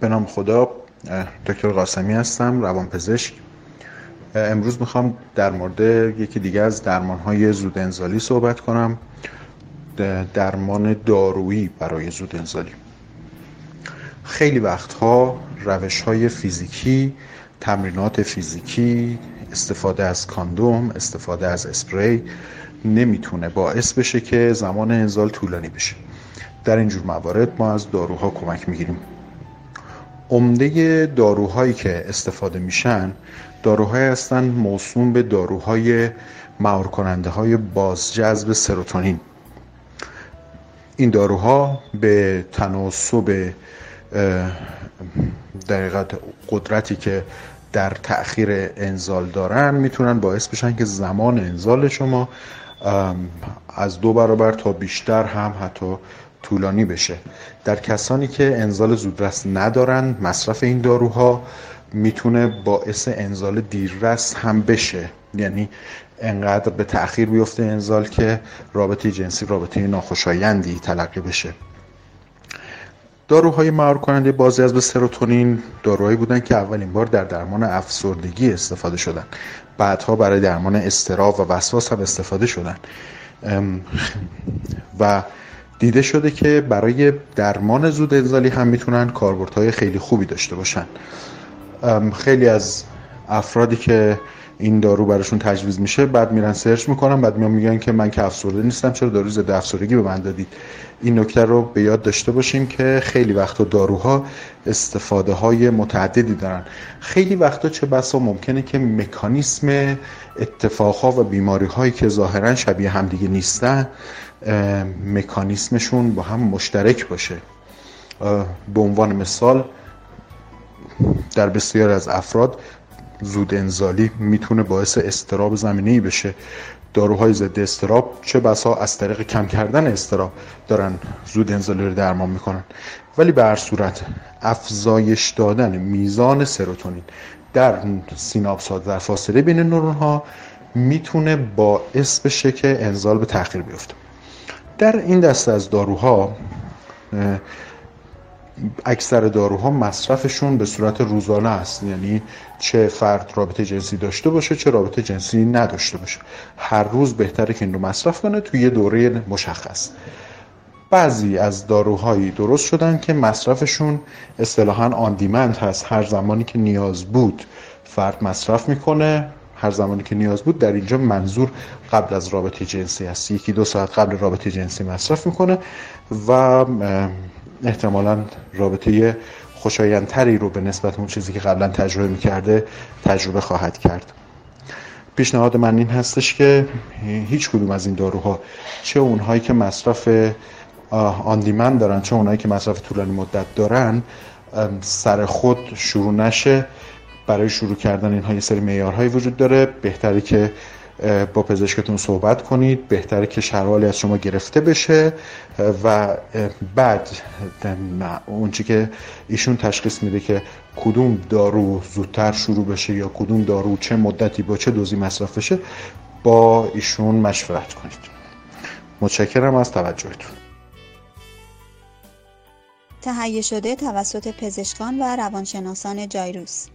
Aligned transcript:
به 0.00 0.08
نام 0.08 0.26
خدا 0.26 0.70
دکتر 1.46 1.68
قاسمی 1.68 2.12
هستم 2.12 2.60
روانپزشک. 2.62 3.34
امروز 4.34 4.80
می‌خوام 4.80 5.16
در 5.34 5.50
مورد 5.50 5.80
یکی 6.20 6.40
دیگه 6.40 6.60
از 6.60 6.82
درمان 6.82 7.18
های 7.18 7.52
زود 7.52 7.78
انزالی 7.78 8.18
صحبت 8.18 8.60
کنم 8.60 8.98
درمان 10.34 10.96
دارویی 11.06 11.70
برای 11.78 12.10
زود 12.10 12.36
انزالی. 12.36 12.72
خیلی 14.24 14.58
وقتها 14.58 15.40
روش 15.64 16.00
های 16.00 16.28
فیزیکی 16.28 17.14
تمرینات 17.60 18.22
فیزیکی 18.22 19.18
استفاده 19.52 20.04
از 20.04 20.26
کاندوم 20.26 20.90
استفاده 20.90 21.46
از 21.46 21.66
اسپری 21.66 22.22
نمی‌تونه 22.84 23.48
باعث 23.48 23.92
بشه 23.92 24.20
که 24.20 24.52
زمان 24.52 24.90
انزال 24.90 25.28
طولانی 25.28 25.68
بشه. 25.68 25.96
در 26.64 26.76
اینجور 26.76 27.02
موارد 27.02 27.52
ما 27.58 27.72
از 27.72 27.90
داروها 27.90 28.30
کمک 28.30 28.68
می‌گیریم. 28.68 28.96
عمده 30.30 31.06
داروهایی 31.06 31.72
که 31.72 32.04
استفاده 32.08 32.58
میشن 32.58 33.12
داروهایی 33.62 34.04
هستن 34.04 34.44
موسوم 34.44 35.12
به 35.12 35.22
داروهای 35.22 36.10
مهار 36.60 36.86
کننده 36.86 37.30
های 37.30 37.56
بازجذب 37.56 38.52
سروتونین. 38.52 39.20
این 40.96 41.10
داروها 41.10 41.78
به 42.00 42.44
تناسب 42.52 43.52
دقیقت 45.68 46.10
قدرتی 46.48 46.96
که 46.96 47.22
در 47.72 47.90
تأخیر 47.90 48.48
انزال 48.76 49.26
دارن 49.26 49.74
می‌تونن 49.74 50.20
باعث 50.20 50.48
بشن 50.48 50.76
که 50.76 50.84
زمان 50.84 51.38
انزال 51.38 51.88
شما 51.88 52.28
از 53.76 54.00
دو 54.00 54.12
برابر 54.12 54.52
تا 54.52 54.72
بیشتر 54.72 55.24
هم 55.24 55.54
حتی 55.60 55.96
طولانی 56.44 56.84
بشه. 56.84 57.16
در 57.64 57.76
کسانی 57.76 58.28
که 58.28 58.56
انزال 58.58 58.94
زودرس 58.94 59.46
ندارن 59.46 60.16
مصرف 60.20 60.62
این 60.62 60.80
داروها 60.80 61.42
می‌تونه 61.92 62.62
باعث 62.64 63.08
انزال 63.12 63.60
دیررس 63.60 64.34
هم 64.34 64.62
بشه. 64.62 65.10
یعنی 65.34 65.68
انقدر 66.20 66.70
به 66.70 66.84
تاخیر 66.84 67.28
بیفته 67.28 67.62
انزال 67.62 68.08
که 68.08 68.40
رابطه 68.72 69.10
جنسی 69.10 69.46
رابطه 69.46 69.80
ناخوشایندی 69.80 70.78
تلقی 70.82 71.20
بشه. 71.20 71.54
داروهای 73.28 73.70
مهار 73.70 73.98
کننده 73.98 74.32
بازی 74.32 74.62
از 74.62 74.74
به 74.74 74.80
سروتونین 74.80 75.62
داروهایی 75.82 76.16
بودن 76.16 76.40
که 76.40 76.56
اولین 76.56 76.92
بار 76.92 77.06
در 77.06 77.24
درمان 77.24 77.62
افسردگی 77.62 78.52
استفاده 78.52 78.96
شدن. 78.96 79.24
بعدها 79.78 80.16
برای 80.16 80.40
درمان 80.40 80.76
استراب 80.76 81.40
و 81.40 81.42
وسواس 81.52 81.92
هم 81.92 82.00
استفاده 82.00 82.46
شدن. 82.46 82.76
و 85.00 85.22
دیده 85.78 86.02
شده 86.02 86.30
که 86.30 86.60
برای 86.68 87.12
درمان 87.36 87.90
زود 87.90 88.14
انزالی 88.14 88.48
هم 88.48 88.66
می‌تونن 88.66 89.08
کاربردهای 89.10 89.70
خیلی 89.70 89.98
خوبی 89.98 90.26
داشته 90.26 90.56
باشن. 90.56 90.86
خیلی 92.14 92.48
از 92.48 92.84
افرادی 93.28 93.76
که 93.76 94.20
این 94.58 94.80
دارو 94.80 95.06
براشون 95.06 95.38
تجویز 95.38 95.80
میشه 95.80 96.06
بعد 96.06 96.32
میرن 96.32 96.52
سرچ 96.52 96.88
می‌کنن 96.88 97.20
بعد 97.20 97.36
میان 97.36 97.50
میگن 97.50 97.78
که 97.78 97.92
من 97.92 98.10
که 98.10 98.22
افسرده 98.24 98.62
نیستم 98.62 98.92
چرا 98.92 99.08
دارو 99.08 99.28
ضد 99.28 99.50
افسردگی 99.50 99.96
به 99.96 100.02
من 100.02 100.20
دادید؟ 100.20 100.46
این 101.02 101.18
نکته 101.18 101.44
رو 101.44 101.62
به 101.62 101.82
یاد 101.82 102.02
داشته 102.02 102.32
باشیم 102.32 102.66
که 102.66 103.00
خیلی 103.04 103.32
وقتا 103.32 103.64
داروها 103.64 104.24
استفاده 104.66 105.32
های 105.32 105.70
متعددی 105.70 106.34
دارن. 106.34 106.62
خیلی 107.00 107.36
وقتا 107.36 107.68
چه 107.68 107.86
بسا 107.86 108.18
ممکنه 108.18 108.62
که 108.62 108.78
مکانیسم 108.78 109.98
اتفاقها 110.38 111.20
و 111.20 111.24
بیماری 111.24 111.66
هایی 111.66 111.92
که 111.92 112.08
ظاهرا 112.08 112.54
شبیه 112.54 112.90
همدیگه 112.90 113.28
نیستن 113.28 113.88
مکانیسمشون 115.06 116.14
با 116.14 116.22
هم 116.22 116.40
مشترک 116.40 117.08
باشه. 117.08 117.36
به 118.74 118.80
عنوان 118.80 119.16
مثال 119.16 119.64
در 121.36 121.48
بسیار 121.48 121.90
از 121.90 122.08
افراد 122.08 122.60
زود 123.20 123.54
انزالی 123.54 124.10
می‌تونه 124.18 124.62
باعث 124.62 124.98
استراب 124.98 125.56
زمینه 125.56 125.90
ای 125.90 126.00
بشه. 126.00 126.34
داروهای 126.94 127.32
ضد 127.32 127.58
استراب 127.58 128.18
چه 128.22 128.40
بسا 128.40 128.74
از 128.74 128.98
طریق 128.98 129.22
کم 129.22 129.46
کردن 129.46 129.86
استراب 129.86 130.32
دارن 130.68 130.98
زود 131.26 131.52
انزالی 131.52 131.84
رو 131.84 131.94
درمان 131.94 132.30
می‌کنن. 132.30 132.64
ولی 133.18 133.32
به 133.32 133.44
هر 133.44 133.56
صورت 133.56 134.02
افزایش 134.42 135.30
دادن 135.30 135.76
میزان 135.76 136.44
سروتونین 136.44 137.02
در 137.52 137.78
سیناپس 138.16 138.68
ها 138.68 138.78
در 138.78 138.98
فاصله 138.98 139.42
بین 139.42 139.60
نورون 139.60 139.94
ها 139.94 140.22
می‌تونه 140.74 141.36
باعث 141.36 142.20
بشه 142.20 142.52
که 142.52 142.78
انزال 142.80 143.18
به 143.18 143.26
تاخیر 143.26 143.62
بیفته. 143.62 143.94
در 144.78 144.96
این 144.96 145.20
دسته 145.20 145.52
از 145.52 145.70
داروها 145.70 146.36
اکثر 148.84 149.20
داروها 149.20 149.70
مصرفشون 149.70 150.58
به 150.58 150.64
صورت 150.64 151.00
روزانه 151.00 151.48
است. 151.48 151.82
یعنی 151.82 152.22
چه 152.58 152.88
فرد 152.88 153.32
رابطه 153.34 153.64
جنسی 153.64 153.96
داشته 153.96 154.30
باشه 154.30 154.56
چه 154.56 154.70
رابطه 154.70 155.02
جنسی 155.02 155.44
نداشته 155.44 155.98
باشه. 155.98 156.20
هر 156.56 156.84
روز 156.84 157.14
بهتره 157.14 157.54
که 157.54 157.64
این 157.64 157.74
رو 157.74 157.80
مصرف 157.80 158.20
کنه 158.20 158.40
توی 158.40 158.60
یه 158.60 158.70
دوره 158.70 159.22
مشخص. 159.28 159.90
بعضی 160.90 161.38
از 161.38 161.66
داروهایی 161.66 162.30
درست 162.30 162.66
شدن 162.66 162.98
که 162.98 163.12
مصرفشون 163.12 164.00
اصطلاحا 164.38 164.88
آندیمند 164.90 165.56
هست. 165.56 165.86
هر 165.88 166.02
زمانی 166.02 166.44
که 166.44 166.58
نیاز 166.58 167.04
بود 167.04 167.42
فرد 167.84 168.24
مصرف 168.24 168.68
می‌کنه 168.68 169.28
هر 169.56 169.70
زمانی 169.70 170.02
که 170.02 170.14
نیاز 170.14 170.42
بود 170.42 170.58
در 170.58 170.72
اینجا 170.72 170.98
منظور 170.98 171.50
قبل 171.92 172.14
از 172.14 172.28
رابطه 172.28 172.64
جنسی 172.64 173.04
هست. 173.04 173.30
یکی 173.30 173.52
دو 173.52 173.64
ساعت 173.64 173.98
قبل 173.98 174.18
رابطه 174.18 174.50
جنسی 174.50 174.84
مصرف 174.84 175.26
می‌کنه 175.26 175.58
و 176.28 176.30
احتمالا 177.64 178.24
رابطه 178.54 179.16
خوشایندتری 179.54 180.38
رو 180.38 180.50
به 180.50 180.60
نسبت 180.60 180.98
اون 180.98 181.06
چیزی 181.06 181.32
که 181.32 181.40
قبلا 181.40 181.68
تجربه 181.68 182.08
می‌کرده 182.08 182.66
تجربه 183.04 183.40
خواهد 183.40 183.78
کرد. 183.78 184.12
پیشنهاد 185.16 185.56
من 185.56 185.78
این 185.78 185.88
هستش 185.90 186.34
که 186.34 186.68
هیچ 187.28 187.50
کدوم 187.50 187.70
از 187.70 187.86
این 187.86 187.94
داروها 187.94 188.40
چه 188.82 189.00
اونهایی 189.00 189.40
که 189.40 189.52
مصرف 189.52 190.08
آندیمن 191.24 191.78
دارن 191.78 192.00
چه 192.00 192.16
اونهایی 192.16 192.38
که 192.38 192.48
مصرف 192.48 192.80
طولانی 192.80 193.12
مدت 193.12 193.54
دارن 193.54 194.02
سر 194.80 195.26
خود 195.26 195.58
شروع 195.74 196.12
نشه. 196.12 196.66
برای 197.26 197.48
شروع 197.48 197.74
کردن 197.74 198.12
اینها 198.12 198.34
یه 198.34 198.40
سری 198.40 198.60
معیارهایی 198.60 199.08
وجود 199.08 199.36
داره. 199.36 199.66
بهتره 199.66 200.20
که 200.20 200.52
با 201.34 201.42
پزشکتون 201.42 201.96
صحبت 201.96 202.42
کنید. 202.42 202.88
بهتره 202.88 203.26
که 203.26 203.40
شرحالی 203.40 203.86
از 203.86 203.98
شما 203.98 204.16
گرفته 204.16 204.60
بشه. 204.60 205.12
و 205.84 206.16
بعد 206.74 207.08
اون 208.26 208.50
چی 208.50 208.64
که 208.64 208.90
ایشون 209.28 209.56
تشخیص 209.56 210.02
میده 210.02 210.20
که 210.20 210.42
کدوم 210.76 211.20
دارو 211.30 211.82
زودتر 211.94 212.32
شروع 212.32 212.66
بشه 212.66 212.94
یا 212.94 213.08
کدوم 213.14 213.42
دارو 213.42 213.76
چه 213.76 213.96
مدتی 213.96 214.42
با 214.42 214.56
چه 214.56 214.70
دوزی 214.70 214.96
مصرف 214.96 215.38
بشه 215.38 215.58
با 216.22 216.70
ایشون 216.74 217.14
مشورت 217.14 217.74
کنید. 217.74 217.98
متشکرم 219.00 219.54
از 219.54 219.72
توجهتون. 219.72 220.32
تهیه 223.02 223.42
شده 223.42 223.76
توسط 223.76 224.34
پزشکان 224.36 224.98
و 225.00 225.16
روانشناسان 225.16 226.08
جایروس. 226.08 226.66